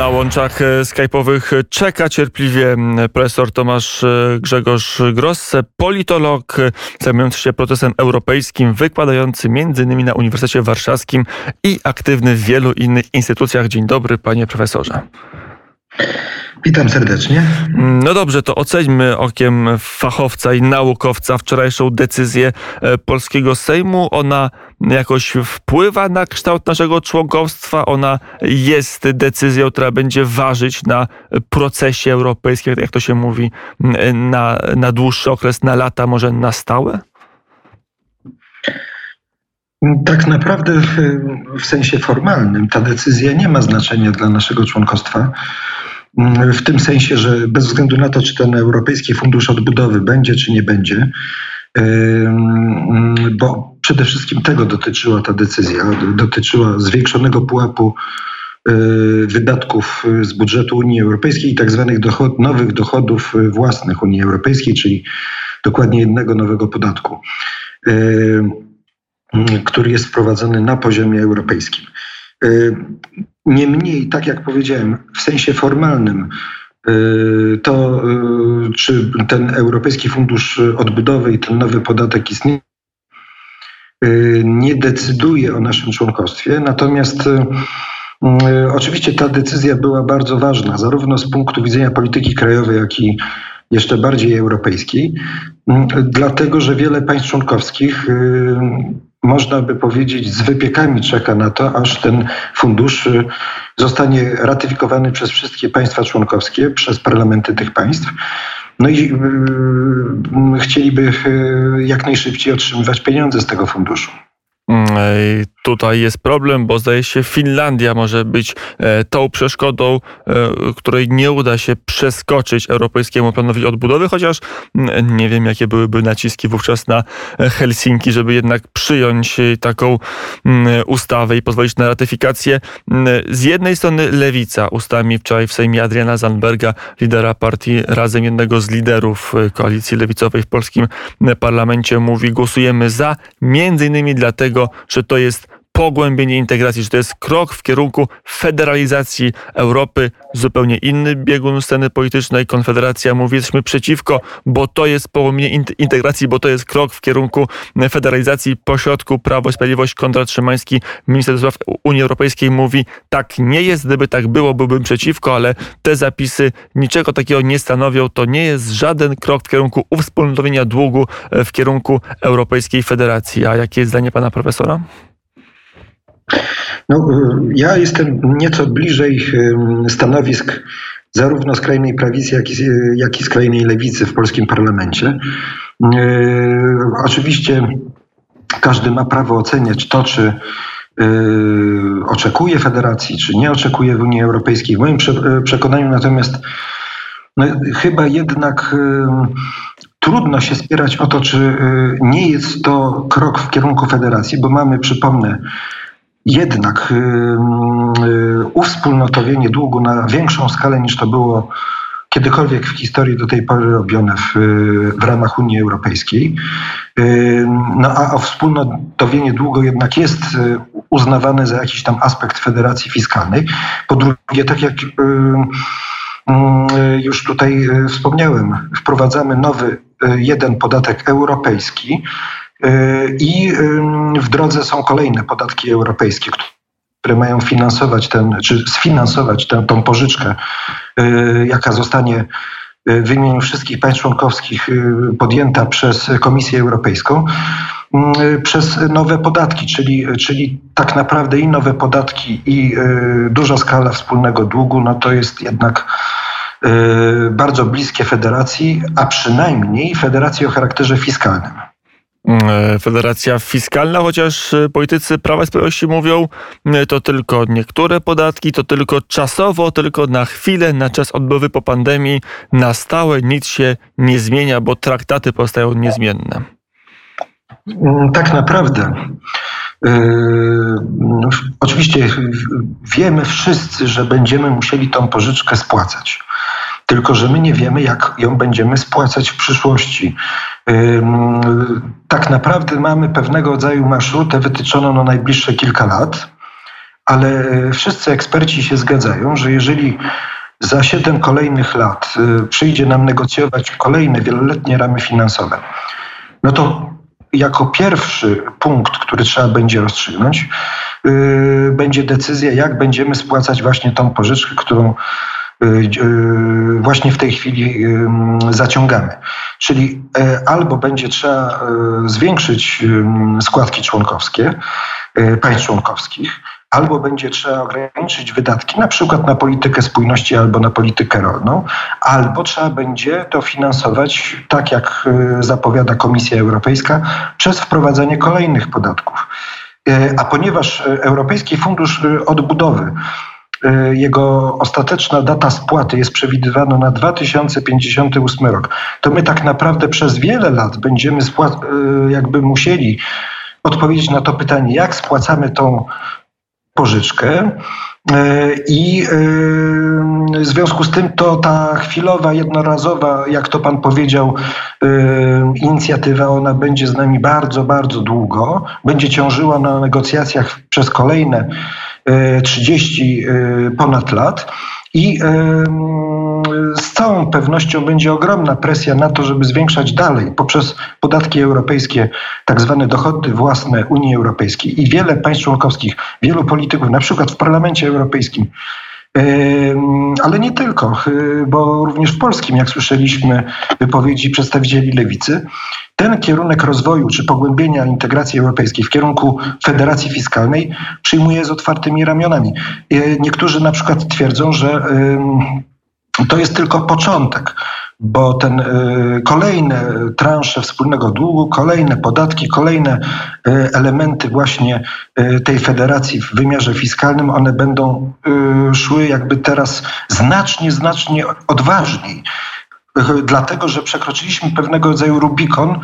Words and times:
Na 0.00 0.08
łączach 0.08 0.62
e, 0.62 0.64
skype'owych 0.82 1.64
czeka 1.68 2.08
cierpliwie 2.08 2.76
profesor 3.12 3.52
Tomasz 3.52 4.04
e, 4.04 4.38
Grzegorz 4.40 5.02
Grosse, 5.12 5.62
politolog 5.76 6.58
e, 6.58 6.72
zajmujący 7.00 7.38
się 7.38 7.52
procesem 7.52 7.92
europejskim, 7.98 8.74
wykładający 8.74 9.48
m.in. 9.48 10.04
na 10.04 10.12
Uniwersytecie 10.12 10.62
Warszawskim 10.62 11.24
i 11.64 11.80
aktywny 11.84 12.34
w 12.34 12.40
wielu 12.40 12.72
innych 12.72 13.14
instytucjach. 13.14 13.68
Dzień 13.68 13.86
dobry, 13.86 14.18
panie 14.18 14.46
profesorze. 14.46 15.00
Witam 16.64 16.88
serdecznie. 16.88 17.42
No 17.76 18.14
dobrze, 18.14 18.42
to 18.42 18.54
oceńmy 18.54 19.18
okiem 19.18 19.68
fachowca 19.78 20.54
i 20.54 20.62
naukowca 20.62 21.38
wczorajszą 21.38 21.90
decyzję 21.90 22.52
e, 22.80 22.98
polskiego 22.98 23.54
Sejmu. 23.54 24.08
Ona 24.10 24.50
jakoś 24.80 25.32
wpływa 25.44 26.08
na 26.08 26.26
kształt 26.26 26.66
naszego 26.66 27.00
członkostwa. 27.00 27.84
Ona 27.86 28.18
jest 28.42 29.10
decyzją, 29.10 29.70
która 29.70 29.90
będzie 29.90 30.24
ważyć 30.24 30.82
na 30.82 31.06
procesie 31.48 32.12
europejskim, 32.12 32.74
jak 32.78 32.90
to 32.90 33.00
się 33.00 33.14
mówi, 33.14 33.50
na, 34.14 34.58
na 34.76 34.92
dłuższy 34.92 35.30
okres, 35.30 35.62
na 35.62 35.74
lata, 35.74 36.06
może 36.06 36.32
na 36.32 36.52
stałe? 36.52 36.98
Tak 40.06 40.26
naprawdę 40.26 40.72
w, 40.72 40.96
w 41.60 41.66
sensie 41.66 41.98
formalnym 41.98 42.68
ta 42.68 42.80
decyzja 42.80 43.32
nie 43.32 43.48
ma 43.48 43.62
znaczenia 43.62 44.10
dla 44.10 44.28
naszego 44.28 44.66
członkostwa 44.66 45.32
w 46.52 46.62
tym 46.62 46.80
sensie, 46.80 47.16
że 47.16 47.48
bez 47.48 47.66
względu 47.66 47.96
na 47.96 48.08
to, 48.08 48.22
czy 48.22 48.34
ten 48.34 48.54
Europejski 48.54 49.14
Fundusz 49.14 49.50
Odbudowy 49.50 50.00
będzie, 50.00 50.34
czy 50.34 50.52
nie 50.52 50.62
będzie, 50.62 51.10
bo 53.38 53.76
przede 53.80 54.04
wszystkim 54.04 54.42
tego 54.42 54.64
dotyczyła 54.64 55.22
ta 55.22 55.32
decyzja, 55.32 55.84
dotyczyła 56.16 56.78
zwiększonego 56.78 57.40
pułapu 57.40 57.94
e, 58.68 58.72
wydatków 59.26 60.06
z 60.22 60.32
budżetu 60.32 60.76
Unii 60.76 61.00
Europejskiej 61.00 61.50
i 61.50 61.54
tak 61.54 61.70
zwanych 61.70 62.00
dochod, 62.00 62.38
nowych 62.38 62.72
dochodów 62.72 63.34
własnych 63.50 64.02
Unii 64.02 64.22
Europejskiej, 64.22 64.74
czyli 64.74 65.04
dokładnie 65.64 66.00
jednego 66.00 66.34
nowego 66.34 66.68
podatku, 66.68 67.20
który 69.64 69.90
jest 69.90 70.06
wprowadzony 70.06 70.60
na 70.60 70.76
poziomie 70.76 71.22
europejskim. 71.22 71.84
Niemniej, 73.46 74.08
tak 74.08 74.26
jak 74.26 74.44
powiedziałem, 74.44 74.96
w 75.16 75.20
sensie 75.20 75.52
formalnym, 75.52 76.28
y, 76.88 77.60
to 77.62 78.02
y, 78.68 78.72
czy 78.72 79.12
ten 79.28 79.54
Europejski 79.54 80.08
Fundusz 80.08 80.58
Odbudowy 80.76 81.32
i 81.32 81.38
ten 81.38 81.58
nowy 81.58 81.80
podatek 81.80 82.30
istnieje, 82.30 82.60
y, 84.04 84.42
nie 84.44 84.76
decyduje 84.76 85.56
o 85.56 85.60
naszym 85.60 85.92
członkostwie. 85.92 86.60
Natomiast 86.60 87.28
oczywiście 88.74 89.12
ta 89.12 89.28
decyzja 89.28 89.76
była 89.76 90.02
bardzo 90.02 90.38
ważna, 90.38 90.78
zarówno 90.78 91.18
z 91.18 91.30
punktu 91.30 91.62
widzenia 91.62 91.90
polityki 91.90 92.34
krajowej, 92.34 92.76
jak 92.76 93.00
i 93.00 93.18
jeszcze 93.70 93.98
bardziej 93.98 94.36
europejskiej, 94.36 95.14
dlatego 96.04 96.60
że 96.60 96.76
wiele 96.76 97.02
państw 97.02 97.28
członkowskich 97.28 98.06
można 99.22 99.62
by 99.62 99.76
powiedzieć, 99.76 100.34
z 100.34 100.42
wypiekami 100.42 101.00
czeka 101.00 101.34
na 101.34 101.50
to, 101.50 101.76
aż 101.76 102.00
ten 102.00 102.28
fundusz 102.54 103.06
y, 103.06 103.24
zostanie 103.76 104.34
ratyfikowany 104.34 105.12
przez 105.12 105.30
wszystkie 105.30 105.68
państwa 105.68 106.04
członkowskie, 106.04 106.70
przez 106.70 107.00
parlamenty 107.00 107.54
tych 107.54 107.72
państw. 107.72 108.08
No 108.78 108.88
i 108.88 108.96
yy, 108.96 110.58
chcieliby 110.60 111.02
yy, 111.02 111.84
jak 111.84 112.04
najszybciej 112.04 112.52
otrzymywać 112.52 113.00
pieniądze 113.00 113.40
z 113.40 113.46
tego 113.46 113.66
funduszu. 113.66 114.10
Mm, 115.70 115.76
tutaj 115.78 116.00
jest 116.00 116.18
problem, 116.18 116.66
bo 116.66 116.78
zdaje 116.78 117.04
się 117.04 117.22
Finlandia 117.22 117.94
może 117.94 118.24
być 118.24 118.54
e, 118.78 119.04
tą 119.04 119.30
przeszkodą, 119.30 120.00
e, 120.26 120.32
której 120.76 121.08
nie 121.08 121.32
uda 121.32 121.58
się 121.58 121.76
przeskoczyć 121.76 122.70
Europejskiemu 122.70 123.32
Planowi 123.32 123.66
Odbudowy, 123.66 124.08
chociaż 124.08 124.38
mm, 124.74 125.16
nie 125.16 125.28
wiem, 125.28 125.46
jakie 125.46 125.66
byłyby 125.66 126.02
naciski 126.02 126.48
wówczas 126.48 126.88
na 126.88 127.04
Helsinki, 127.38 128.12
żeby 128.12 128.34
jednak 128.34 128.62
przyjąć 128.72 129.36
taką 129.60 129.98
mm, 130.44 130.82
ustawę 130.86 131.36
i 131.36 131.42
pozwolić 131.42 131.76
na 131.76 131.88
ratyfikację. 131.88 132.60
Z 133.28 133.42
jednej 133.42 133.76
strony 133.76 134.12
lewica, 134.12 134.68
ustami 134.68 135.18
wczoraj 135.18 135.46
w 135.46 135.52
Sejmie 135.52 135.82
Adriana 135.82 136.16
Zandberga, 136.16 136.74
lidera 137.00 137.34
partii 137.34 137.82
Razem, 137.88 138.24
jednego 138.24 138.60
z 138.60 138.70
liderów 138.70 139.34
e, 139.34 139.50
koalicji 139.50 139.96
lewicowej 139.96 140.42
w 140.42 140.46
polskim 140.46 140.88
parlamencie, 141.40 141.98
mówi 141.98 142.32
głosujemy 142.32 142.90
za, 142.90 143.16
między 143.40 143.86
innymi 143.86 144.14
dlatego, 144.14 144.68
że 144.88 145.02
to 145.02 145.18
jest 145.18 145.59
pogłębienie 145.80 146.36
integracji, 146.36 146.82
że 146.82 146.88
to 146.88 146.96
jest 146.96 147.14
krok 147.14 147.54
w 147.54 147.62
kierunku 147.62 148.08
federalizacji 148.28 149.32
Europy, 149.54 150.10
zupełnie 150.34 150.76
inny 150.76 151.16
biegun 151.16 151.62
sceny 151.62 151.90
politycznej. 151.90 152.46
Konfederacja 152.46 153.14
mówi, 153.14 153.36
jesteśmy 153.36 153.62
przeciwko, 153.62 154.20
bo 154.46 154.66
to 154.66 154.86
jest 154.86 155.08
pogłębienie 155.08 155.64
integracji, 155.78 156.28
bo 156.28 156.38
to 156.38 156.48
jest 156.48 156.64
krok 156.64 156.92
w 156.92 157.00
kierunku 157.00 157.48
federalizacji 157.90 158.56
pośrodku 158.56 159.18
Prawo 159.18 159.50
i 159.50 159.52
Sprawiedliwość. 159.52 159.94
Konrad 159.94 160.30
Szymański, 160.30 160.80
minister 161.08 161.38
spraw 161.38 161.56
Unii 161.84 162.02
Europejskiej 162.02 162.50
mówi, 162.50 162.86
tak 163.08 163.38
nie 163.38 163.62
jest, 163.62 163.86
gdyby 163.86 164.08
tak 164.08 164.28
było, 164.28 164.54
byłbym 164.54 164.82
przeciwko, 164.82 165.34
ale 165.34 165.54
te 165.82 165.96
zapisy 165.96 166.52
niczego 166.74 167.12
takiego 167.12 167.40
nie 167.40 167.58
stanowią. 167.58 168.08
To 168.08 168.24
nie 168.24 168.44
jest 168.44 168.70
żaden 168.70 169.16
krok 169.16 169.42
w 169.44 169.48
kierunku 169.48 169.86
uwspólnotowienia 169.90 170.64
długu 170.64 171.06
w 171.32 171.52
kierunku 171.52 172.00
Europejskiej 172.22 172.82
Federacji. 172.82 173.46
A 173.46 173.56
jakie 173.56 173.80
jest 173.80 173.90
zdanie 173.90 174.10
pana 174.10 174.30
profesora? 174.30 174.80
No, 176.88 177.08
ja 177.54 177.76
jestem 177.76 178.20
nieco 178.24 178.66
bliżej 178.66 179.20
stanowisk 179.88 180.62
zarówno 181.12 181.54
skrajnej 181.54 181.94
prawicy, 181.94 182.34
jak 182.34 182.50
i, 182.50 182.54
jak 182.96 183.20
i 183.20 183.24
skrajnej 183.24 183.60
lewicy 183.60 184.06
w 184.06 184.14
polskim 184.14 184.46
parlamencie. 184.46 185.18
Oczywiście 187.04 187.68
każdy 188.60 188.90
ma 188.90 189.04
prawo 189.04 189.38
oceniać 189.38 189.88
to, 189.88 190.02
czy 190.02 190.32
oczekuje 192.06 192.58
federacji, 192.58 193.18
czy 193.18 193.36
nie 193.36 193.50
oczekuje 193.50 193.96
w 193.96 194.00
Unii 194.00 194.22
Europejskiej. 194.22 194.76
W 194.76 194.80
moim 194.80 194.98
przekonaniu 195.44 195.88
natomiast 195.88 196.38
no, 197.36 197.46
chyba 197.76 198.06
jednak 198.06 198.76
trudno 199.98 200.40
się 200.40 200.54
spierać 200.54 200.96
o 200.96 201.06
to, 201.06 201.20
czy 201.20 201.56
nie 202.00 202.28
jest 202.30 202.64
to 202.64 203.06
krok 203.10 203.38
w 203.38 203.50
kierunku 203.50 203.86
federacji, 203.86 204.40
bo 204.40 204.48
mamy, 204.48 204.78
przypomnę, 204.78 205.38
jednak 206.26 206.92
yy, 208.00 208.46
uwspólnotowienie 208.46 209.50
długu 209.50 209.80
na 209.80 210.06
większą 210.06 210.48
skalę 210.48 210.80
niż 210.80 210.96
to 210.96 211.06
było 211.06 211.48
kiedykolwiek 212.08 212.66
w 212.66 212.78
historii 212.78 213.16
do 213.16 213.26
tej 213.26 213.42
pory 213.42 213.70
robione 213.70 214.14
w, 214.16 214.34
w 215.00 215.04
ramach 215.04 215.38
Unii 215.38 215.60
Europejskiej. 215.60 216.36
No 217.76 217.88
a 217.88 218.18
wspólnotowienie 218.18 219.32
długu 219.32 219.62
jednak 219.62 219.96
jest 219.96 220.34
y, 220.34 220.58
uznawane 220.90 221.46
za 221.46 221.56
jakiś 221.56 221.82
tam 221.82 221.96
aspekt 222.00 222.38
federacji 222.38 222.90
fiskalnej. 222.90 223.46
Po 223.88 223.96
drugie, 223.96 224.44
tak 224.44 224.62
jak 224.62 224.74
już 227.00 227.24
tutaj 227.24 227.68
y, 227.68 227.88
wspomniałem, 227.88 228.70
wprowadzamy 228.76 229.36
nowy 229.36 229.78
y, 230.04 230.20
jeden 230.20 230.56
podatek 230.56 231.08
europejski, 231.08 232.02
i 233.18 233.52
w 234.20 234.28
drodze 234.28 234.64
są 234.64 234.82
kolejne 234.82 235.24
podatki 235.24 235.70
europejskie, 235.70 236.30
które 237.00 237.16
mają 237.16 237.40
finansować 237.40 238.08
ten, 238.08 238.36
czy 238.44 238.64
sfinansować 238.68 239.46
tę, 239.46 239.66
pożyczkę, 239.84 240.34
y, 241.00 241.46
jaka 241.46 241.72
zostanie 241.72 242.24
y, 242.90 243.02
w 243.02 243.12
imieniu 243.12 243.40
wszystkich 243.40 243.80
państw 243.80 244.00
członkowskich 244.00 244.68
podjęta 245.18 245.66
przez 245.66 246.10
Komisję 246.20 246.60
Europejską 246.60 247.24
przez 248.42 248.76
nowe 248.88 249.18
podatki, 249.18 249.66
czyli, 249.66 250.06
czyli 250.18 250.60
tak 250.74 250.96
naprawdę 250.96 251.38
i 251.38 251.48
nowe 251.48 251.74
podatki, 251.74 252.42
i 252.46 252.76
duża 253.30 253.56
skala 253.56 253.90
wspólnego 253.90 254.44
długu, 254.44 254.80
no 254.80 254.94
to 254.94 255.12
jest 255.12 255.42
jednak 255.42 255.86
bardzo 257.30 257.64
bliskie 257.64 258.04
federacji, 258.04 258.82
a 258.96 259.06
przynajmniej 259.06 259.94
federacji 259.94 260.46
o 260.46 260.50
charakterze 260.50 260.96
fiskalnym. 260.96 261.69
E, 262.28 262.78
Federacja 262.78 263.38
Fiskalna, 263.38 264.00
chociaż 264.00 264.54
e, 264.54 264.68
politycy 264.68 265.18
Prawa 265.18 265.42
i 265.42 265.46
Sprawiedliwości 265.46 265.86
mówią, 265.86 266.28
e, 266.64 266.86
to 266.86 267.00
tylko 267.00 267.44
niektóre 267.48 268.00
podatki, 268.00 268.52
to 268.52 268.64
tylko 268.64 269.00
czasowo, 269.00 269.70
tylko 269.70 270.06
na 270.06 270.24
chwilę, 270.24 270.72
na 270.72 270.90
czas 270.90 271.12
odbudowy 271.12 271.50
po 271.50 271.62
pandemii, 271.62 272.20
na 272.52 272.74
stałe 272.74 273.22
nic 273.22 273.46
się 273.46 273.76
nie 273.98 274.18
zmienia, 274.18 274.60
bo 274.60 274.76
traktaty 274.76 275.32
pozostają 275.32 275.74
niezmienne. 275.74 276.42
Mm, 277.66 278.12
tak 278.12 278.32
naprawdę. 278.32 278.92
Yy, 279.84 279.90
oczywiście 281.60 282.08
wiemy 282.96 283.24
wszyscy, 283.24 283.88
że 283.88 284.04
będziemy 284.04 284.50
musieli 284.50 284.88
tą 284.88 285.08
pożyczkę 285.08 285.56
spłacać. 285.56 286.20
Tylko, 286.86 287.14
że 287.14 287.28
my 287.28 287.40
nie 287.40 287.54
wiemy, 287.54 287.82
jak 287.82 288.14
ją 288.18 288.36
będziemy 288.36 288.76
spłacać 288.76 289.30
w 289.30 289.36
przyszłości. 289.36 290.16
Tak 292.08 292.30
naprawdę 292.30 292.80
mamy 292.80 293.08
pewnego 293.08 293.50
rodzaju 293.50 293.86
marszrutę 293.86 294.40
wytyczoną 294.40 294.92
na 294.92 295.04
najbliższe 295.04 295.52
kilka 295.52 295.86
lat, 295.86 296.30
ale 297.06 297.44
wszyscy 297.72 298.10
eksperci 298.10 298.62
się 298.62 298.76
zgadzają, 298.76 299.36
że 299.36 299.52
jeżeli 299.52 299.98
za 300.60 300.82
siedem 300.82 301.20
kolejnych 301.20 301.74
lat 301.74 302.14
przyjdzie 302.48 302.86
nam 302.86 303.04
negocjować 303.04 303.70
kolejne 303.70 304.20
wieloletnie 304.20 304.78
ramy 304.78 305.00
finansowe, 305.00 305.58
no 306.42 306.52
to 306.52 306.90
jako 307.32 307.66
pierwszy 307.66 308.42
punkt, 308.58 308.98
który 308.98 309.24
trzeba 309.24 309.48
będzie 309.48 309.80
rozstrzygnąć, 309.80 310.48
yy, 311.04 311.72
będzie 311.72 312.02
decyzja, 312.02 312.52
jak 312.52 312.78
będziemy 312.78 313.14
spłacać 313.14 313.62
właśnie 313.62 313.92
tą 313.92 314.10
pożyczkę, 314.10 314.54
którą 314.56 314.94
właśnie 316.80 317.12
w 317.12 317.18
tej 317.18 317.32
chwili 317.32 317.84
zaciągamy. 318.50 319.16
Czyli 319.58 320.02
albo 320.46 320.76
będzie 320.76 321.08
trzeba 321.08 321.60
zwiększyć 322.06 322.84
składki 323.40 323.82
członkowskie 323.82 324.54
państw 325.40 325.66
członkowskich, 325.66 326.40
albo 326.70 327.00
będzie 327.00 327.30
trzeba 327.30 327.62
ograniczyć 327.62 328.32
wydatki, 328.32 328.80
na 328.80 328.88
przykład 328.88 329.26
na 329.26 329.34
politykę 329.34 329.82
spójności 329.82 330.36
albo 330.36 330.60
na 330.60 330.70
politykę 330.70 331.20
rolną, 331.20 331.64
albo 332.00 332.42
trzeba 332.42 332.70
będzie 332.70 333.24
to 333.24 333.42
finansować, 333.42 334.36
tak 334.48 334.72
jak 334.72 335.08
y, 335.40 335.42
zapowiada 335.42 335.94
Komisja 335.94 336.40
Europejska, 336.40 337.02
przez 337.36 337.60
wprowadzenie 337.60 338.18
kolejnych 338.18 338.70
podatków. 338.70 339.26
Y, 339.88 340.14
a 340.18 340.24
ponieważ 340.24 340.80
y, 340.80 341.02
Europejski 341.02 341.56
Fundusz 341.56 342.02
Odbudowy 342.26 342.92
jego 343.92 344.54
ostateczna 344.58 345.22
data 345.22 345.50
spłaty 345.50 345.98
jest 345.98 346.12
przewidywana 346.12 346.78
na 346.78 346.90
2058 346.90 348.46
rok, 348.46 348.68
to 349.00 349.10
my 349.10 349.22
tak 349.22 349.44
naprawdę 349.44 349.88
przez 349.88 350.18
wiele 350.18 350.50
lat 350.50 350.76
będziemy 350.76 351.20
jakby 352.08 352.42
musieli 352.42 352.98
odpowiedzieć 353.62 354.10
na 354.10 354.20
to 354.20 354.32
pytanie, 354.32 354.74
jak 354.74 354.94
spłacamy 354.94 355.50
tą 355.50 355.84
pożyczkę. 356.74 357.50
E, 358.12 358.48
I 358.68 359.02
e, 359.02 359.06
w 360.40 360.46
związku 360.46 360.84
z 360.84 360.90
tym 360.90 361.12
to 361.12 361.36
ta 361.36 361.74
chwilowa, 361.76 362.32
jednorazowa, 362.32 363.24
jak 363.28 363.48
to 363.48 363.60
pan 363.60 363.80
powiedział, 363.80 364.34
e, 364.82 364.86
inicjatywa, 365.56 366.28
ona 366.28 366.54
będzie 366.54 366.86
z 366.86 366.96
nami 366.96 367.20
bardzo, 367.20 367.64
bardzo 367.64 368.00
długo, 368.00 368.64
będzie 368.84 369.10
ciążyła 369.10 369.58
na 369.58 369.80
negocjacjach 369.80 370.60
przez 370.70 370.90
kolejne 370.90 371.48
30 372.44 373.26
ponad 373.78 374.12
lat. 374.12 374.52
I 374.94 375.18
z 376.76 376.92
całą 376.92 377.26
pewnością 377.26 377.84
będzie 377.84 378.12
ogromna 378.12 378.56
presja 378.56 378.94
na 378.94 379.10
to, 379.10 379.22
żeby 379.22 379.44
zwiększać 379.44 379.92
dalej 379.92 380.32
poprzez 380.36 380.76
podatki 381.00 381.40
europejskie, 381.40 382.08
tak 382.44 382.60
zwane 382.60 382.86
dochody 382.86 383.30
własne 383.30 383.86
Unii 383.86 384.14
Europejskiej. 384.14 384.80
I 384.82 384.90
wiele 384.90 385.16
państw 385.16 385.44
członkowskich, 385.44 385.96
wielu 386.22 386.44
polityków, 386.44 386.90
na 386.90 386.98
przykład 386.98 387.30
w 387.30 387.36
Parlamencie 387.36 387.88
Europejskim, 387.88 388.46
ale 390.22 390.38
nie 390.38 390.52
tylko, 390.52 390.96
bo 391.46 391.84
również 391.84 392.12
w 392.12 392.18
polskim, 392.18 392.56
jak 392.56 392.68
słyszeliśmy 392.70 393.42
wypowiedzi 393.80 394.30
przedstawicieli 394.30 394.92
lewicy, 394.92 395.46
ten 396.00 396.20
kierunek 396.20 396.64
rozwoju 396.64 397.08
czy 397.08 397.24
pogłębienia 397.24 397.86
integracji 397.86 398.40
europejskiej 398.40 398.84
w 398.84 398.90
kierunku 398.90 399.38
federacji 399.64 400.10
fiskalnej 400.10 400.70
przyjmuje 401.02 401.44
z 401.44 401.50
otwartymi 401.50 402.04
ramionami. 402.04 402.52
Niektórzy 403.20 403.62
na 403.62 403.72
przykład 403.72 404.08
twierdzą, 404.08 404.52
że 404.52 404.82
to 406.28 406.36
jest 406.36 406.56
tylko 406.56 406.80
początek, 406.80 407.54
bo 408.00 408.34
ten 408.34 408.60
y, 408.60 409.22
kolejne 409.24 409.84
transze 410.16 410.60
wspólnego 410.60 411.10
długu, 411.10 411.48
kolejne 411.48 411.96
podatki, 411.96 412.48
kolejne 412.48 412.98
y, 413.48 413.50
elementy 413.74 414.28
właśnie 414.28 414.84
tej 415.44 415.58
federacji 415.58 416.22
w 416.22 416.34
wymiarze 416.34 416.74
fiskalnym, 416.74 417.30
one 417.30 417.52
będą 417.52 418.12
szły 418.72 419.06
jakby 419.06 419.36
teraz 419.36 419.82
znacznie, 420.08 420.72
znacznie 420.72 421.24
odważniej 421.46 422.22
dlatego 423.24 423.68
że 423.68 423.82
przekroczyliśmy 423.82 424.50
pewnego 424.50 424.88
rodzaju 424.88 425.20
Rubikon 425.20 425.80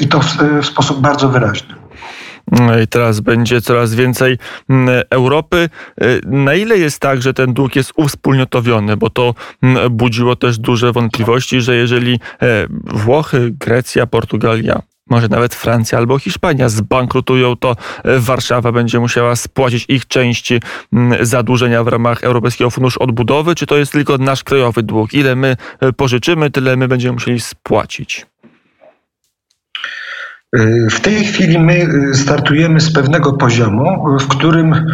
i 0.00 0.08
to 0.08 0.20
w, 0.20 0.36
w 0.62 0.66
sposób 0.66 1.00
bardzo 1.00 1.28
wyraźny. 1.28 1.74
No 2.50 2.78
I 2.78 2.86
teraz 2.86 3.20
będzie 3.20 3.60
coraz 3.60 3.94
więcej 3.94 4.38
Europy. 5.10 5.68
Y, 6.02 6.20
na 6.26 6.54
ile 6.54 6.78
jest 6.78 7.00
tak, 7.00 7.22
że 7.22 7.34
ten 7.34 7.54
dług 7.54 7.76
jest 7.76 7.92
uwspólnotowiony? 7.96 8.96
Bo 8.96 9.10
to 9.10 9.34
budziło 9.90 10.36
też 10.36 10.58
duże 10.58 10.92
wątpliwości, 10.92 11.60
że 11.60 11.76
jeżeli 11.76 12.20
e, 12.42 12.66
Włochy, 12.84 13.50
Grecja, 13.50 14.06
Portugalia 14.06 14.82
może 15.10 15.28
nawet 15.28 15.54
Francja 15.54 15.98
albo 15.98 16.18
Hiszpania 16.18 16.68
zbankrutują, 16.68 17.56
to 17.56 17.76
e, 18.04 18.18
Warszawa 18.18 18.72
będzie 18.72 19.00
musiała 19.00 19.36
spłacić 19.36 19.84
ich 19.88 20.06
części 20.06 20.60
mm, 20.92 21.26
zadłużenia 21.26 21.84
w 21.84 21.88
ramach 21.88 22.24
Europejskiego 22.24 22.70
Funduszu 22.70 23.02
Odbudowy, 23.02 23.54
czy 23.54 23.66
to 23.66 23.76
jest 23.76 23.92
tylko 23.92 24.18
nasz 24.18 24.44
krajowy 24.44 24.82
dług? 24.82 25.14
Ile 25.14 25.36
my 25.36 25.56
e, 25.80 25.92
pożyczymy, 25.92 26.50
tyle 26.50 26.76
my 26.76 26.88
będziemy 26.88 27.12
musieli 27.12 27.40
spłacić. 27.40 28.26
W 30.90 31.00
tej 31.00 31.24
chwili 31.24 31.58
my 31.58 31.88
startujemy 32.14 32.80
z 32.80 32.92
pewnego 32.92 33.32
poziomu, 33.32 34.18
w 34.20 34.28
którym 34.28 34.86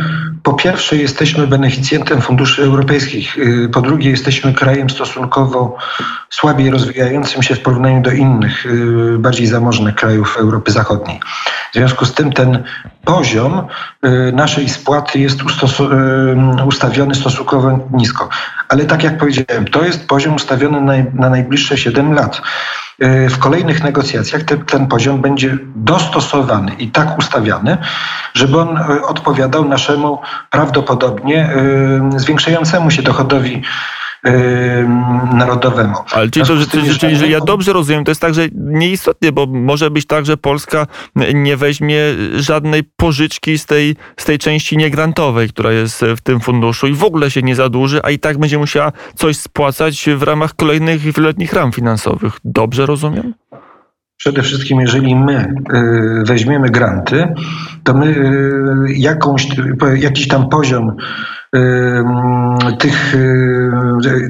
po 0.46 0.54
pierwsze 0.54 0.96
jesteśmy 0.96 1.46
beneficjentem 1.46 2.20
funduszy 2.20 2.62
europejskich, 2.62 3.38
y, 3.38 3.68
po 3.72 3.80
drugie 3.80 4.10
jesteśmy 4.10 4.54
krajem 4.54 4.90
stosunkowo 4.90 5.76
słabiej 6.30 6.70
rozwijającym 6.70 7.42
się 7.42 7.54
w 7.54 7.62
porównaniu 7.62 8.02
do 8.02 8.10
innych, 8.10 8.66
y, 8.66 9.18
bardziej 9.18 9.46
zamożnych 9.46 9.94
krajów 9.94 10.36
Europy 10.38 10.72
Zachodniej. 10.72 11.20
W 11.72 11.74
związku 11.74 12.04
z 12.04 12.14
tym 12.14 12.32
ten 12.32 12.64
poziom 13.04 13.66
naszej 14.32 14.68
spłaty 14.68 15.18
jest 15.18 15.40
ustawiony 16.66 17.14
stosunkowo 17.14 17.78
nisko. 17.92 18.28
Ale 18.68 18.84
tak 18.84 19.04
jak 19.04 19.18
powiedziałem, 19.18 19.64
to 19.64 19.84
jest 19.84 20.08
poziom 20.08 20.34
ustawiony 20.34 21.06
na 21.14 21.30
najbliższe 21.30 21.78
7 21.78 22.12
lat. 22.12 22.42
W 23.30 23.38
kolejnych 23.38 23.84
negocjacjach 23.84 24.42
ten, 24.42 24.64
ten 24.64 24.86
poziom 24.86 25.20
będzie 25.20 25.58
dostosowany 25.74 26.72
i 26.78 26.88
tak 26.88 27.18
ustawiany, 27.18 27.78
żeby 28.34 28.60
on 28.60 28.78
odpowiadał 29.08 29.68
naszemu 29.68 30.18
prawdopodobnie 30.50 31.50
e, 32.16 32.18
zwiększającemu 32.18 32.90
się 32.90 33.02
dochodowi 33.02 33.62
narodowemu. 35.32 35.94
Ale 36.12 36.30
czyli, 36.30 36.46
to, 36.46 36.56
że, 36.56 36.66
czyli, 36.66 36.98
czyli, 36.98 37.16
że 37.16 37.28
ja 37.28 37.40
dobrze 37.40 37.72
rozumiem, 37.72 38.04
to 38.04 38.10
jest 38.10 38.20
tak, 38.20 38.34
że 38.34 38.48
nieistotnie, 38.54 39.32
bo 39.32 39.46
może 39.46 39.90
być 39.90 40.06
tak, 40.06 40.26
że 40.26 40.36
Polska 40.36 40.86
nie 41.34 41.56
weźmie 41.56 42.00
żadnej 42.34 42.84
pożyczki 42.96 43.58
z 43.58 43.66
tej, 43.66 43.96
z 44.16 44.24
tej 44.24 44.38
części 44.38 44.76
niegrantowej, 44.76 45.48
która 45.48 45.72
jest 45.72 46.04
w 46.16 46.20
tym 46.20 46.40
funduszu 46.40 46.86
i 46.86 46.92
w 46.92 47.04
ogóle 47.04 47.30
się 47.30 47.42
nie 47.42 47.54
zadłuży, 47.54 48.00
a 48.02 48.10
i 48.10 48.18
tak 48.18 48.38
będzie 48.38 48.58
musiała 48.58 48.92
coś 49.14 49.36
spłacać 49.36 50.08
w 50.16 50.22
ramach 50.22 50.54
kolejnych 50.54 51.00
wieloletnich 51.00 51.52
ram 51.52 51.72
finansowych. 51.72 52.38
Dobrze 52.44 52.86
rozumiem? 52.86 53.34
Przede 54.16 54.42
wszystkim, 54.42 54.80
jeżeli 54.80 55.16
my 55.16 55.54
y, 55.74 56.22
weźmiemy 56.26 56.70
granty, 56.70 57.34
to 57.84 57.94
my 57.94 58.06
y, 58.06 58.92
jakąś, 58.96 59.48
jakiś 59.96 60.28
tam 60.28 60.48
poziom 60.48 60.96
tych, 62.78 63.16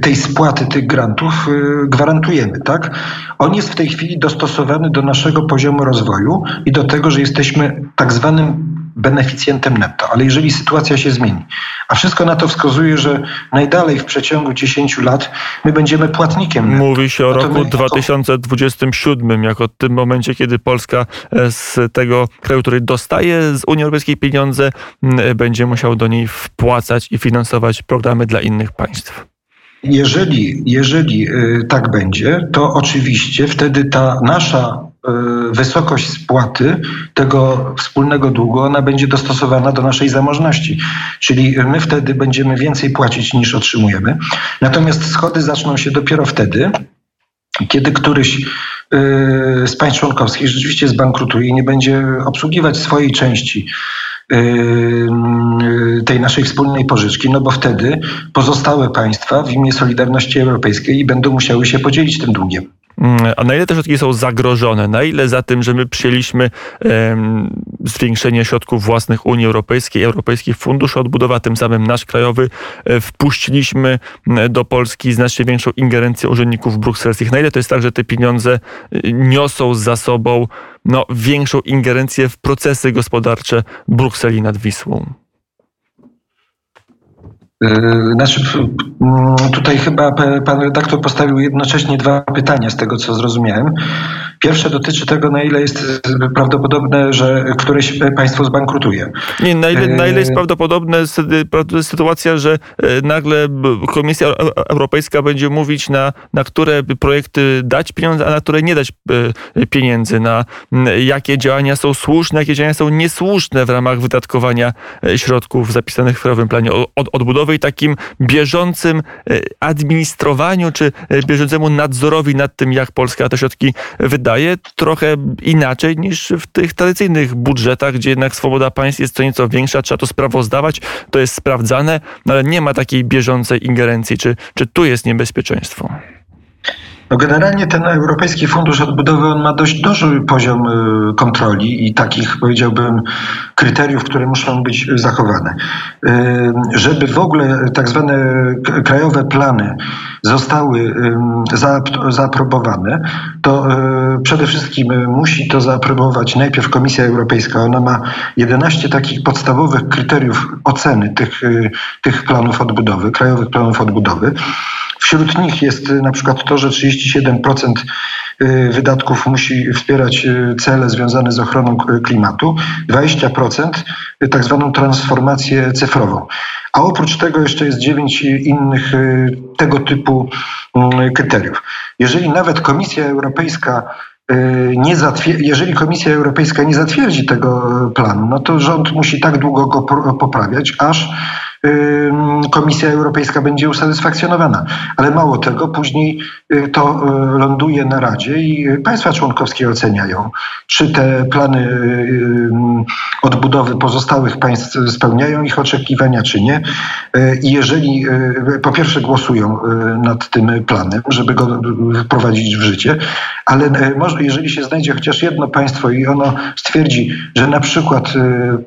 tej 0.02 0.16
spłaty 0.16 0.66
tych 0.66 0.86
grantów 0.86 1.48
gwarantujemy, 1.86 2.60
tak? 2.60 2.90
On 3.38 3.54
jest 3.54 3.70
w 3.70 3.74
tej 3.74 3.88
chwili 3.88 4.18
dostosowany 4.18 4.90
do 4.90 5.02
naszego 5.02 5.42
poziomu 5.42 5.84
rozwoju 5.84 6.42
i 6.66 6.72
do 6.72 6.84
tego, 6.84 7.10
że 7.10 7.20
jesteśmy 7.20 7.82
tak 7.96 8.12
zwanym 8.12 8.75
beneficjentem 8.96 9.78
netto. 9.78 10.12
Ale 10.12 10.24
jeżeli 10.24 10.50
sytuacja 10.50 10.96
się 10.96 11.10
zmieni, 11.10 11.44
a 11.88 11.94
wszystko 11.94 12.24
na 12.24 12.36
to 12.36 12.48
wskazuje, 12.48 12.98
że 12.98 13.22
najdalej 13.52 13.98
w 13.98 14.04
przeciągu 14.04 14.52
10 14.52 14.98
lat 14.98 15.30
my 15.64 15.72
będziemy 15.72 16.08
płatnikiem 16.08 16.70
netto. 16.70 16.84
Mówi 16.84 17.10
się 17.10 17.26
o 17.26 17.30
no 17.30 17.42
roku 17.42 17.64
2027, 17.64 19.44
jako 19.44 19.68
tym 19.68 19.92
momencie, 19.92 20.34
kiedy 20.34 20.58
Polska 20.58 21.06
e, 21.32 21.50
z 21.52 21.78
tego 21.92 22.28
kraju, 22.40 22.62
który 22.62 22.80
dostaje 22.80 23.58
z 23.58 23.62
Unii 23.66 23.84
Europejskiej 23.84 24.16
pieniądze, 24.16 24.70
będzie 25.36 25.66
musiał 25.66 25.96
do 25.96 26.06
niej 26.06 26.28
wpłacać 26.28 27.12
i 27.12 27.18
finansować 27.18 27.82
programy 27.82 28.26
dla 28.26 28.40
innych 28.40 28.72
państw. 28.72 29.26
Jeżeli, 29.82 30.62
jeżeli 30.66 31.28
y, 31.28 31.64
tak 31.68 31.90
będzie, 31.90 32.48
to 32.52 32.74
oczywiście 32.74 33.46
wtedy 33.46 33.84
ta 33.84 34.20
nasza 34.24 34.86
wysokość 35.52 36.10
spłaty 36.10 36.80
tego 37.14 37.74
wspólnego 37.78 38.30
długu, 38.30 38.60
ona 38.60 38.82
będzie 38.82 39.06
dostosowana 39.06 39.72
do 39.72 39.82
naszej 39.82 40.08
zamożności. 40.08 40.78
Czyli 41.20 41.56
my 41.66 41.80
wtedy 41.80 42.14
będziemy 42.14 42.56
więcej 42.56 42.90
płacić 42.90 43.34
niż 43.34 43.54
otrzymujemy. 43.54 44.18
Natomiast 44.60 45.10
schody 45.10 45.42
zaczną 45.42 45.76
się 45.76 45.90
dopiero 45.90 46.26
wtedy, 46.26 46.70
kiedy 47.68 47.92
któryś 47.92 48.36
y, 48.36 48.46
z 49.66 49.76
państw 49.76 50.00
członkowskich 50.00 50.48
rzeczywiście 50.48 50.88
zbankrutuje 50.88 51.48
i 51.48 51.54
nie 51.54 51.62
będzie 51.62 52.04
obsługiwać 52.26 52.76
swojej 52.76 53.10
części 53.12 53.66
tej 56.06 56.20
naszej 56.20 56.44
wspólnej 56.44 56.84
pożyczki, 56.84 57.30
no 57.30 57.40
bo 57.40 57.50
wtedy 57.50 58.00
pozostałe 58.32 58.90
państwa 58.90 59.42
w 59.42 59.52
imię 59.52 59.72
Solidarności 59.72 60.40
Europejskiej 60.40 61.04
będą 61.04 61.30
musiały 61.30 61.66
się 61.66 61.78
podzielić 61.78 62.18
tym 62.18 62.32
długiem. 62.32 62.75
Mm, 62.98 63.32
a 63.36 63.44
na 63.44 63.54
ile 63.54 63.66
te 63.66 63.74
środki 63.74 63.98
są 63.98 64.12
zagrożone, 64.12 64.88
na 64.88 65.02
ile 65.02 65.28
za 65.28 65.42
tym, 65.42 65.62
że 65.62 65.74
my 65.74 65.86
przyjęliśmy 65.86 66.50
zwiększenie 67.84 68.44
środków 68.44 68.84
własnych 68.84 69.26
Unii 69.26 69.46
Europejskiej, 69.46 70.02
Europejski 70.02 70.54
Fundusz 70.54 70.96
Odbudowy, 70.96 71.34
a 71.34 71.40
tym 71.40 71.56
samym 71.56 71.86
nasz 71.86 72.04
krajowy, 72.04 72.50
e, 72.84 73.00
wpuściliśmy 73.00 73.98
do 74.50 74.64
Polski 74.64 75.12
znacznie 75.12 75.44
większą 75.44 75.70
ingerencję 75.76 76.28
urzędników 76.28 76.78
brukselskich. 76.78 77.32
Na 77.32 77.38
ile 77.38 77.50
to 77.50 77.58
jest 77.58 77.70
tak, 77.70 77.82
że 77.82 77.92
te 77.92 78.04
pieniądze 78.04 78.58
e, 78.92 79.12
niosą 79.12 79.74
za 79.74 79.96
sobą 79.96 80.46
no, 80.84 81.06
większą 81.10 81.60
ingerencję 81.60 82.28
w 82.28 82.36
procesy 82.36 82.92
gospodarcze 82.92 83.62
Brukseli 83.88 84.42
nad 84.42 84.56
Wisłą? 84.56 85.25
E, 87.64 88.12
znaczy, 88.12 88.40
tutaj 89.52 89.78
chyba 89.78 90.12
pan 90.44 90.60
redaktor 90.60 91.00
postawił 91.00 91.38
jednocześnie 91.38 91.96
dwa 91.96 92.20
pytania 92.20 92.70
z 92.70 92.76
tego, 92.76 92.96
co 92.96 93.14
zrozumiałem. 93.14 93.74
Pierwsze 94.40 94.70
dotyczy 94.70 95.06
tego, 95.06 95.30
na 95.30 95.42
ile 95.42 95.60
jest 95.60 96.02
prawdopodobne, 96.34 97.12
że 97.12 97.44
któreś 97.58 97.98
państwo 98.16 98.44
zbankrutuje. 98.44 99.12
Nie, 99.42 99.54
na 99.54 99.70
ile, 99.70 99.86
na 99.86 100.06
ile 100.06 100.20
jest 100.20 100.32
prawdopodobna 100.32 100.96
sytuacja, 101.82 102.36
że 102.36 102.58
nagle 103.02 103.48
Komisja 103.86 104.28
Europejska 104.68 105.22
będzie 105.22 105.50
mówić, 105.50 105.88
na, 105.88 106.12
na 106.32 106.44
które 106.44 106.82
projekty 106.82 107.60
dać 107.64 107.92
pieniądze, 107.92 108.26
a 108.26 108.30
na 108.30 108.40
które 108.40 108.62
nie 108.62 108.74
dać 108.74 108.92
pieniędzy, 109.70 110.20
na 110.20 110.44
jakie 111.04 111.38
działania 111.38 111.76
są 111.76 111.94
słuszne, 111.94 112.40
jakie 112.40 112.54
działania 112.54 112.74
są 112.74 112.88
niesłuszne 112.88 113.66
w 113.66 113.70
ramach 113.70 114.00
wydatkowania 114.00 114.72
środków 115.16 115.72
zapisanych 115.72 116.18
w 116.18 116.22
Krajowym 116.22 116.48
Planie 116.48 116.70
Odbudowy 117.12 117.45
takim 117.58 117.96
bieżącym 118.20 119.02
e, 119.30 119.40
administrowaniu, 119.60 120.72
czy 120.72 120.92
e, 121.08 121.22
bieżącemu 121.22 121.70
nadzorowi 121.70 122.34
nad 122.34 122.56
tym, 122.56 122.72
jak 122.72 122.92
Polska 122.92 123.28
te 123.28 123.38
środki 123.38 123.74
wydaje, 124.00 124.56
trochę 124.76 125.16
inaczej 125.42 125.96
niż 125.96 126.32
w 126.40 126.46
tych 126.46 126.74
tradycyjnych 126.74 127.34
budżetach, 127.34 127.94
gdzie 127.94 128.10
jednak 128.10 128.36
swoboda 128.36 128.70
państw 128.70 129.00
jest 129.00 129.14
co 129.14 129.22
nieco 129.22 129.48
większa, 129.48 129.82
trzeba 129.82 129.98
to 129.98 130.06
sprawozdawać, 130.06 130.80
to 131.10 131.18
jest 131.18 131.34
sprawdzane, 131.34 132.00
no 132.26 132.32
ale 132.32 132.44
nie 132.44 132.60
ma 132.60 132.74
takiej 132.74 133.04
bieżącej 133.04 133.66
ingerencji. 133.66 134.18
Czy, 134.18 134.36
czy 134.54 134.66
tu 134.66 134.84
jest 134.84 135.06
niebezpieczeństwo? 135.06 135.88
No 137.10 137.16
generalnie 137.16 137.66
ten 137.66 137.84
Europejski 137.84 138.46
Fundusz 138.46 138.80
Odbudowy 138.80 139.26
on 139.26 139.42
ma 139.42 139.52
dość 139.52 139.80
duży 139.80 140.20
poziom 140.20 140.66
y, 140.66 141.14
kontroli 141.14 141.88
i 141.88 141.94
takich 141.94 142.36
powiedziałbym 142.40 143.02
kryteriów, 143.54 144.04
które 144.04 144.26
muszą 144.26 144.62
być 144.62 144.90
zachowane. 144.94 145.54
Y, 146.06 146.52
żeby 146.74 147.06
w 147.06 147.18
ogóle 147.18 147.58
tak 147.74 147.88
zwane 147.88 148.44
krajowe 148.84 149.24
plany 149.24 149.76
zostały 150.26 150.94
zaaprobowane, 152.08 153.00
to 153.42 153.66
y, 154.16 154.22
przede 154.22 154.46
wszystkim 154.46 155.10
musi 155.10 155.48
to 155.48 155.60
zaaprobować 155.60 156.36
najpierw 156.36 156.70
Komisja 156.70 157.04
Europejska. 157.04 157.62
Ona 157.62 157.80
ma 157.80 158.00
11 158.36 158.88
takich 158.88 159.22
podstawowych 159.22 159.88
kryteriów 159.88 160.48
oceny 160.64 161.14
tych, 161.14 161.40
tych 162.02 162.24
planów 162.24 162.60
odbudowy, 162.60 163.10
krajowych 163.10 163.50
planów 163.50 163.80
odbudowy. 163.80 164.32
Wśród 164.98 165.38
nich 165.38 165.62
jest 165.62 165.88
na 165.88 166.12
przykład 166.12 166.44
to, 166.44 166.58
że 166.58 166.68
37% 166.68 167.72
y, 168.42 168.70
wydatków 168.72 169.26
musi 169.26 169.72
wspierać 169.72 170.26
cele 170.60 170.90
związane 170.90 171.32
z 171.32 171.38
ochroną 171.38 171.76
klimatu, 171.76 172.56
20% 172.88 173.70
tak 174.30 174.44
zwaną 174.44 174.72
transformację 174.72 175.72
cyfrową. 175.72 176.26
A 176.76 176.82
oprócz 176.82 177.16
tego 177.16 177.40
jeszcze 177.40 177.64
jest 177.64 177.78
dziewięć 177.78 178.22
innych 178.22 178.92
tego 179.56 179.80
typu 179.80 180.28
mm, 180.74 181.12
kryteriów. 181.12 181.62
Jeżeli 181.98 182.28
nawet 182.28 182.60
Komisja 182.60 183.04
Europejska 183.04 183.82
nie 184.76 184.96
jeżeli 185.38 185.74
Komisja 185.74 186.14
Europejska 186.14 186.62
nie 186.62 186.74
zatwierdzi 186.74 187.26
tego 187.26 187.70
planu, 187.94 188.26
no 188.26 188.38
to 188.38 188.60
rząd 188.60 188.92
musi 188.92 189.20
tak 189.20 189.38
długo 189.38 189.66
go 189.66 189.82
poprawiać, 190.14 190.72
aż 190.78 191.08
Komisja 192.50 192.90
Europejska 192.90 193.42
będzie 193.42 193.68
usatysfakcjonowana. 193.68 194.64
Ale 194.96 195.10
mało 195.10 195.38
tego, 195.38 195.68
później 195.68 196.18
y, 196.54 196.68
to 196.68 197.02
y, 197.34 197.38
ląduje 197.38 197.84
na 197.84 198.00
Radzie 198.00 198.38
i 198.38 198.78
państwa 198.78 199.12
członkowskie 199.12 199.68
oceniają, 199.68 200.30
czy 200.66 200.92
te 200.92 201.24
plany 201.24 201.58
y, 201.58 202.50
odbudowy 203.22 203.78
pozostałych 203.78 204.38
państw 204.38 204.78
spełniają 204.90 205.42
ich 205.42 205.58
oczekiwania, 205.58 206.22
czy 206.22 206.40
nie. 206.40 206.62
I 207.42 207.52
jeżeli 207.52 208.06
po 208.62 208.72
pierwsze 208.72 209.00
głosują 209.00 209.58
nad 210.02 210.30
tym 210.30 210.64
planem, 210.64 211.02
żeby 211.08 211.34
go 211.34 211.60
wprowadzić 212.04 212.56
w 212.56 212.60
życie, 212.60 212.96
ale 213.46 213.70
może, 213.96 214.22
jeżeli 214.22 214.50
się 214.50 214.64
znajdzie 214.64 214.92
chociaż 214.92 215.22
jedno 215.22 215.48
państwo 215.48 215.90
i 215.90 216.06
ono 216.06 216.34
stwierdzi, 216.56 217.10
że 217.36 217.46
na 217.46 217.60
przykład 217.60 218.12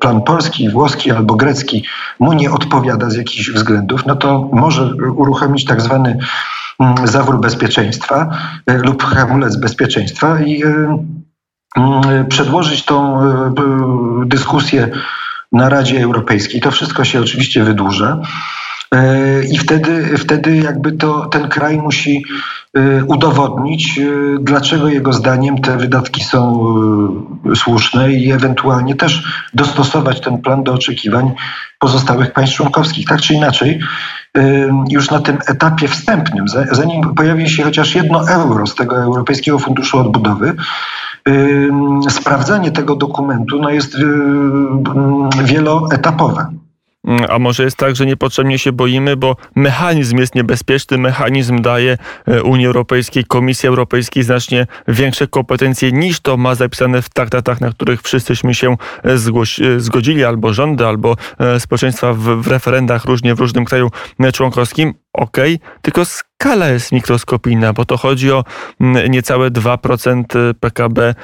plan 0.00 0.22
polski, 0.22 0.68
włoski 0.68 1.10
albo 1.10 1.34
grecki 1.34 1.84
mu 2.18 2.32
nie 2.32 2.50
odpowiada, 2.50 2.79
odpowiada 2.80 3.10
z 3.10 3.16
jakichś 3.16 3.50
względów, 3.50 4.06
no 4.06 4.16
to 4.16 4.48
może 4.52 4.94
uruchomić 5.16 5.64
tak 5.64 5.80
zwany 5.80 6.18
mm, 6.80 7.06
zawór 7.06 7.40
bezpieczeństwa 7.40 8.30
e, 8.66 8.78
lub 8.78 9.02
hamulec 9.02 9.56
bezpieczeństwa 9.56 10.40
i 10.40 10.62
e, 10.62 11.04
mm, 11.76 12.26
przedłożyć 12.28 12.84
tą 12.84 13.20
e, 13.22 13.54
dyskusję 14.26 14.88
na 15.52 15.68
Radzie 15.68 16.02
Europejskiej. 16.02 16.60
To 16.60 16.70
wszystko 16.70 17.04
się 17.04 17.20
oczywiście 17.20 17.64
wydłuża. 17.64 18.18
I 19.52 19.58
wtedy, 19.58 20.18
wtedy 20.18 20.56
jakby 20.56 20.92
to 20.92 21.26
ten 21.26 21.48
kraj 21.48 21.78
musi 21.78 22.24
udowodnić, 23.06 24.00
dlaczego 24.40 24.88
jego 24.88 25.12
zdaniem 25.12 25.58
te 25.58 25.76
wydatki 25.76 26.24
są 26.24 26.64
słuszne 27.54 28.12
i 28.12 28.32
ewentualnie 28.32 28.94
też 28.94 29.44
dostosować 29.54 30.20
ten 30.20 30.38
plan 30.38 30.62
do 30.62 30.72
oczekiwań 30.72 31.32
pozostałych 31.78 32.32
państw 32.32 32.56
członkowskich. 32.56 33.06
Tak 33.08 33.20
czy 33.20 33.34
inaczej, 33.34 33.80
już 34.88 35.10
na 35.10 35.20
tym 35.20 35.38
etapie 35.46 35.88
wstępnym, 35.88 36.44
zanim 36.72 37.14
pojawi 37.14 37.50
się 37.50 37.62
chociaż 37.62 37.94
jedno 37.94 38.28
euro 38.28 38.66
z 38.66 38.74
tego 38.74 38.96
Europejskiego 38.96 39.58
Funduszu 39.58 39.98
Odbudowy, 39.98 40.54
sprawdzanie 42.08 42.70
tego 42.70 42.96
dokumentu 42.96 43.58
no 43.58 43.70
jest 43.70 43.96
wieloetapowe. 45.44 46.46
Mm, 47.04 47.26
a 47.28 47.38
może 47.38 47.64
jest 47.64 47.76
tak, 47.76 47.96
że 47.96 48.06
niepotrzebnie 48.06 48.58
się 48.58 48.72
boimy, 48.72 49.16
bo 49.16 49.36
mechanizm 49.54 50.18
jest 50.18 50.34
niebezpieczny, 50.34 50.98
mechanizm 50.98 51.62
daje 51.62 51.98
e, 52.26 52.42
Unii 52.42 52.66
Europejskiej, 52.66 53.24
Komisji 53.24 53.68
Europejskiej 53.68 54.22
znacznie 54.22 54.66
większe 54.88 55.26
kompetencje 55.26 55.92
niż 55.92 56.20
to 56.20 56.36
ma 56.36 56.54
zapisane 56.54 57.02
w 57.02 57.08
traktatach, 57.08 57.60
na 57.60 57.70
których 57.70 58.02
wszyscyśmy 58.02 58.54
się 58.54 58.76
e, 59.04 59.12
e, 59.12 59.80
zgodzili, 59.80 60.24
albo 60.24 60.52
rządy, 60.52 60.86
albo 60.86 61.16
społeczeństwa 61.58 62.12
w, 62.12 62.20
w 62.20 62.46
referendach 62.46 63.04
różnie 63.04 63.34
w 63.34 63.40
różnym 63.40 63.64
kraju 63.64 63.90
członkowskim. 64.32 64.94
Okay, 65.12 65.58
tylko 65.82 66.04
skala 66.04 66.68
jest 66.68 66.92
mikroskopijna, 66.92 67.72
bo 67.72 67.84
to 67.84 67.96
chodzi 67.96 68.32
o 68.32 68.44
mm, 68.80 69.10
niecałe 69.10 69.50
2% 69.50 70.54
PKB 70.60 71.08
e, 71.08 71.14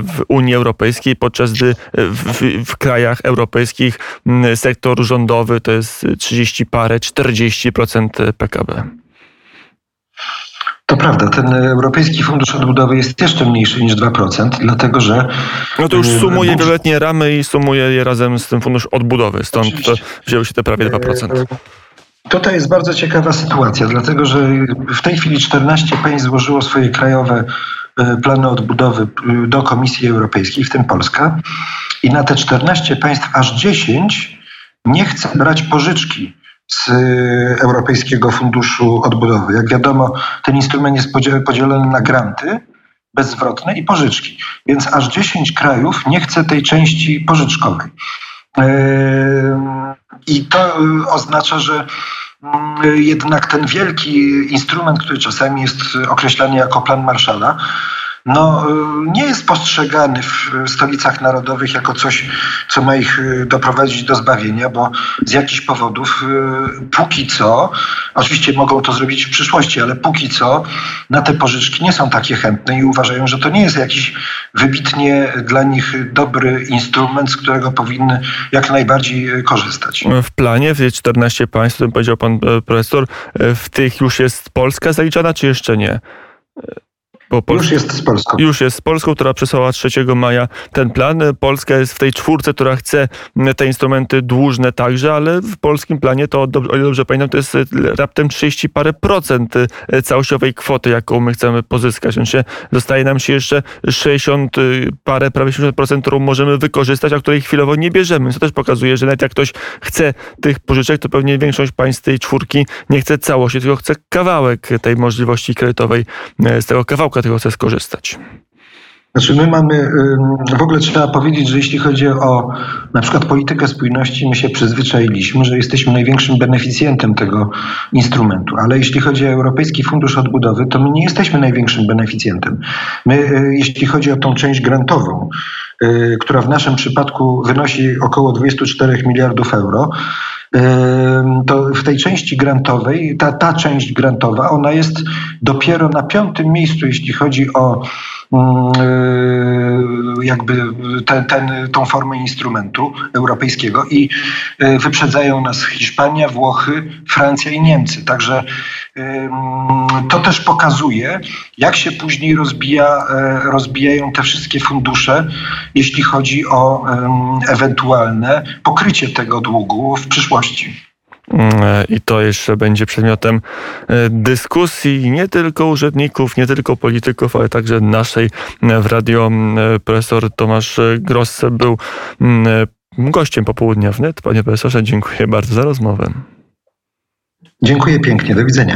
w 0.00 0.22
Unii 0.28 0.54
Europejskiej, 0.54 1.16
podczas 1.16 1.52
gdy 1.52 1.74
w, 1.94 2.42
w, 2.66 2.76
krajach 2.76 3.20
europejskich 3.24 3.98
mm, 4.26 4.56
sektor 4.56 5.02
rządowy 5.02 5.60
to 5.60 5.72
jest 5.72 6.06
30 6.18 6.66
parę, 6.66 6.98
40% 6.98 8.32
PKB. 8.32 8.82
To 10.86 10.96
prawda, 10.96 11.28
ten 11.28 11.54
Europejski 11.54 12.22
Fundusz 12.22 12.54
Odbudowy 12.54 12.96
jest 12.96 13.20
jeszcze 13.20 13.50
mniejszy 13.50 13.82
niż 13.82 13.96
2%, 13.96 14.48
dlatego 14.60 15.00
że. 15.00 15.28
No 15.78 15.88
to 15.88 15.96
już 15.96 16.06
sumuje 16.06 16.56
wieloletnie 16.56 16.98
ramy 16.98 17.38
i 17.38 17.44
sumuje 17.44 17.82
je 17.82 18.04
razem 18.04 18.38
z 18.38 18.48
tym 18.48 18.60
Fundusz 18.60 18.86
Odbudowy, 18.86 19.44
stąd 19.44 19.68
wzięły 20.26 20.44
się 20.44 20.54
te 20.54 20.62
prawie 20.62 20.90
2%. 20.90 21.46
Tutaj 22.28 22.54
jest 22.54 22.68
bardzo 22.68 22.94
ciekawa 22.94 23.32
sytuacja, 23.32 23.86
dlatego 23.86 24.24
że 24.24 24.48
w 24.94 25.02
tej 25.02 25.16
chwili 25.16 25.38
14 25.38 25.96
państw 25.96 26.26
złożyło 26.26 26.62
swoje 26.62 26.88
krajowe 26.88 27.44
e, 27.98 28.16
plany 28.16 28.48
odbudowy 28.48 29.02
e, 29.02 29.46
do 29.46 29.62
Komisji 29.62 30.08
Europejskiej, 30.08 30.64
w 30.64 30.70
tym 30.70 30.84
Polska. 30.84 31.38
I 32.02 32.10
na 32.10 32.24
te 32.24 32.34
14 32.34 32.96
państw 32.96 33.28
aż 33.36 33.60
10 33.60 34.38
nie 34.84 35.04
chce 35.04 35.28
brać 35.38 35.62
pożyczki 35.62 36.36
z 36.66 36.88
e, 36.88 36.92
Europejskiego 37.62 38.30
Funduszu 38.30 39.02
Odbudowy. 39.02 39.54
Jak 39.54 39.68
wiadomo, 39.68 40.12
ten 40.44 40.56
instrument 40.56 40.96
jest 40.96 41.12
podzielony 41.46 41.90
na 41.90 42.00
granty 42.00 42.60
bezzwrotne 43.14 43.78
i 43.78 43.84
pożyczki. 43.84 44.38
Więc 44.66 44.86
aż 44.86 45.08
10 45.08 45.52
krajów 45.52 46.06
nie 46.06 46.20
chce 46.20 46.44
tej 46.44 46.62
części 46.62 47.20
pożyczkowej. 47.20 47.90
I 50.26 50.44
to 50.44 50.74
oznacza, 51.08 51.58
że 51.58 51.86
mm, 52.42 53.02
jednak 53.02 53.46
ten 53.46 53.66
wielki 53.66 54.18
instrument, 54.52 54.98
który 55.00 55.18
czasami 55.18 55.62
jest 55.62 55.80
określany 56.08 56.56
jako 56.56 56.82
plan 56.82 57.04
Marszala, 57.04 57.58
no, 58.28 58.66
nie 59.06 59.24
jest 59.24 59.46
postrzegany 59.46 60.22
w 60.22 60.50
stolicach 60.66 61.20
narodowych 61.20 61.74
jako 61.74 61.94
coś, 61.94 62.24
co 62.68 62.82
ma 62.82 62.96
ich 62.96 63.20
doprowadzić 63.46 64.04
do 64.04 64.14
zbawienia, 64.14 64.68
bo 64.68 64.90
z 65.26 65.32
jakichś 65.32 65.60
powodów 65.60 66.24
póki 66.96 67.26
co, 67.26 67.70
oczywiście 68.14 68.52
mogą 68.52 68.80
to 68.80 68.92
zrobić 68.92 69.24
w 69.24 69.30
przyszłości, 69.30 69.80
ale 69.80 69.96
póki 69.96 70.28
co 70.28 70.62
na 71.10 71.22
te 71.22 71.34
pożyczki 71.34 71.84
nie 71.84 71.92
są 71.92 72.10
takie 72.10 72.36
chętne 72.36 72.78
i 72.78 72.84
uważają, 72.84 73.26
że 73.26 73.38
to 73.38 73.48
nie 73.48 73.62
jest 73.62 73.76
jakiś 73.76 74.14
wybitnie 74.54 75.32
dla 75.44 75.62
nich 75.62 76.12
dobry 76.12 76.66
instrument, 76.68 77.30
z 77.30 77.36
którego 77.36 77.72
powinny 77.72 78.20
jak 78.52 78.70
najbardziej 78.70 79.44
korzystać. 79.44 80.04
W 80.22 80.30
planie 80.30 80.74
w 80.74 80.92
14 80.92 81.46
państw, 81.46 81.82
powiedział 81.92 82.16
pan 82.16 82.32
e, 82.32 82.62
profesor, 82.62 83.06
e, 83.34 83.54
w 83.54 83.68
tych 83.68 84.00
już 84.00 84.18
jest 84.18 84.50
Polska 84.50 84.92
zaliczona, 84.92 85.34
czy 85.34 85.46
jeszcze 85.46 85.76
nie? 85.76 86.00
Już 87.50 87.70
jest 87.70 87.92
z 87.92 88.02
Polską. 88.02 88.36
Już 88.38 88.60
jest 88.60 88.76
z 88.76 88.80
Polską, 88.80 89.14
która 89.14 89.34
przesłała 89.34 89.72
3 89.72 89.88
maja 90.14 90.48
ten 90.72 90.90
plan. 90.90 91.22
Polska 91.40 91.76
jest 91.76 91.92
w 91.92 91.98
tej 91.98 92.12
czwórce, 92.12 92.54
która 92.54 92.76
chce 92.76 93.08
te 93.56 93.66
instrumenty 93.66 94.22
dłużne 94.22 94.72
także, 94.72 95.14
ale 95.14 95.40
w 95.40 95.56
polskim 95.56 96.00
planie 96.00 96.28
to, 96.28 96.42
o 96.42 96.76
ile 96.76 96.84
dobrze 96.84 97.04
pamiętam, 97.04 97.28
to 97.28 97.36
jest 97.36 97.56
raptem 97.98 98.28
30 98.28 98.68
parę 98.68 98.92
procent 98.92 99.54
całościowej 100.04 100.54
kwoty, 100.54 100.90
jaką 100.90 101.20
my 101.20 101.32
chcemy 101.32 101.62
pozyskać. 101.62 102.16
Więc 102.16 102.32
zostaje 102.72 103.04
nam 103.04 103.18
się 103.18 103.32
jeszcze 103.32 103.62
60 103.90 104.56
parę, 105.04 105.30
prawie 105.30 105.52
70 105.52 105.76
procent, 105.76 106.04
którą 106.04 106.18
możemy 106.18 106.58
wykorzystać, 106.58 107.12
a 107.12 107.18
której 107.18 107.40
chwilowo 107.40 107.74
nie 107.74 107.90
bierzemy. 107.90 108.32
Co 108.32 108.40
też 108.40 108.52
pokazuje, 108.52 108.96
że 108.96 109.06
nawet 109.06 109.22
jak 109.22 109.30
ktoś 109.30 109.52
chce 109.80 110.14
tych 110.42 110.60
pożyczek, 110.60 111.00
to 111.00 111.08
pewnie 111.08 111.38
większość 111.38 111.72
państw 111.72 112.02
tej 112.02 112.18
czwórki 112.18 112.66
nie 112.90 113.00
chce 113.00 113.18
całości, 113.18 113.60
tylko 113.60 113.76
chce 113.76 113.94
kawałek 114.08 114.68
tej 114.82 114.96
możliwości 114.96 115.54
kredytowej 115.54 116.04
z 116.60 116.66
tego 116.66 116.84
kawałka 116.84 117.17
tylko 117.22 117.38
chce 117.38 117.50
skorzystać. 117.50 118.18
Znaczy 119.14 119.34
my 119.34 119.46
mamy, 119.46 119.90
w 120.58 120.62
ogóle 120.62 120.78
trzeba 120.78 121.08
powiedzieć, 121.08 121.48
że 121.48 121.56
jeśli 121.56 121.78
chodzi 121.78 122.08
o 122.08 122.48
na 122.94 123.00
przykład 123.00 123.24
politykę 123.24 123.68
spójności, 123.68 124.28
my 124.28 124.34
się 124.34 124.48
przyzwyczailiśmy, 124.48 125.44
że 125.44 125.56
jesteśmy 125.56 125.92
największym 125.92 126.38
beneficjentem 126.38 127.14
tego 127.14 127.50
instrumentu, 127.92 128.56
ale 128.56 128.78
jeśli 128.78 129.00
chodzi 129.00 129.26
o 129.26 129.30
Europejski 129.30 129.84
Fundusz 129.84 130.18
Odbudowy, 130.18 130.66
to 130.66 130.78
my 130.78 130.90
nie 130.90 131.02
jesteśmy 131.02 131.40
największym 131.40 131.86
beneficjentem. 131.86 132.60
My, 133.06 133.14
y, 133.14 133.54
jeśli 133.58 133.86
chodzi 133.86 134.12
o 134.12 134.16
tą 134.16 134.34
część 134.34 134.60
grantową, 134.60 135.28
y, 135.82 136.16
która 136.20 136.42
w 136.42 136.48
naszym 136.48 136.76
przypadku 136.76 137.42
wynosi 137.46 138.00
około 138.00 138.32
24 138.32 139.02
miliardów 139.06 139.54
euro, 139.54 139.90
to 141.46 141.68
w 141.74 141.84
tej 141.84 141.96
części 141.96 142.36
grantowej, 142.36 143.16
ta, 143.16 143.32
ta 143.32 143.52
część 143.52 143.92
grantowa, 143.92 144.50
ona 144.50 144.72
jest 144.72 144.96
dopiero 145.42 145.88
na 145.88 146.02
piątym 146.02 146.52
miejscu, 146.52 146.86
jeśli 146.86 147.12
chodzi 147.12 147.52
o 147.52 147.82
jakby 150.22 150.62
ten, 151.06 151.24
ten, 151.24 151.68
tą 151.72 151.84
formę 151.84 152.16
instrumentu 152.16 152.92
europejskiego 153.14 153.84
i 153.84 154.08
y, 154.62 154.78
wyprzedzają 154.78 155.40
nas 155.40 155.64
Hiszpania, 155.64 156.28
Włochy, 156.28 156.90
Francja 157.08 157.50
i 157.50 157.60
Niemcy. 157.60 158.04
Także 158.04 158.44
to 160.10 160.18
też 160.18 160.40
pokazuje, 160.40 161.20
jak 161.58 161.76
się 161.76 161.92
później 161.92 162.36
rozbija, 162.36 163.06
e, 163.10 163.40
rozbijają 163.40 164.12
te 164.12 164.22
wszystkie 164.22 164.60
fundusze, 164.60 165.28
jeśli 165.74 166.02
chodzi 166.02 166.46
o 166.46 166.84
ewentualne 167.48 168.42
pokrycie 168.62 169.08
tego 169.08 169.40
długu 169.40 169.96
w 169.96 170.08
przyszłości. 170.08 170.87
Mm, 171.30 171.62
e, 171.62 171.84
I 171.88 172.00
to 172.00 172.20
jeszcze 172.20 172.56
będzie 172.56 172.86
przedmiotem 172.86 173.40
e, 173.88 174.10
dyskusji 174.10 175.10
nie 175.10 175.28
tylko 175.28 175.66
urzędników, 175.66 176.36
nie 176.36 176.46
tylko 176.46 176.76
polityków, 176.76 177.36
ale 177.36 177.48
także 177.48 177.80
naszej 177.80 178.30
w 178.62 178.86
radio. 178.86 179.30
Profesor 179.84 180.30
Tomasz 180.34 180.80
Gross 180.98 181.40
był 181.50 181.78
gościem 182.98 183.44
popołudnia 183.44 183.92
wnet. 183.92 184.22
Panie 184.22 184.44
profesorze, 184.44 184.82
dziękuję 184.82 185.26
bardzo 185.26 185.54
za 185.54 185.62
rozmowę. 185.62 186.12
Dziękuję 187.62 188.00
pięknie. 188.00 188.34
Do 188.34 188.44
widzenia. 188.44 188.66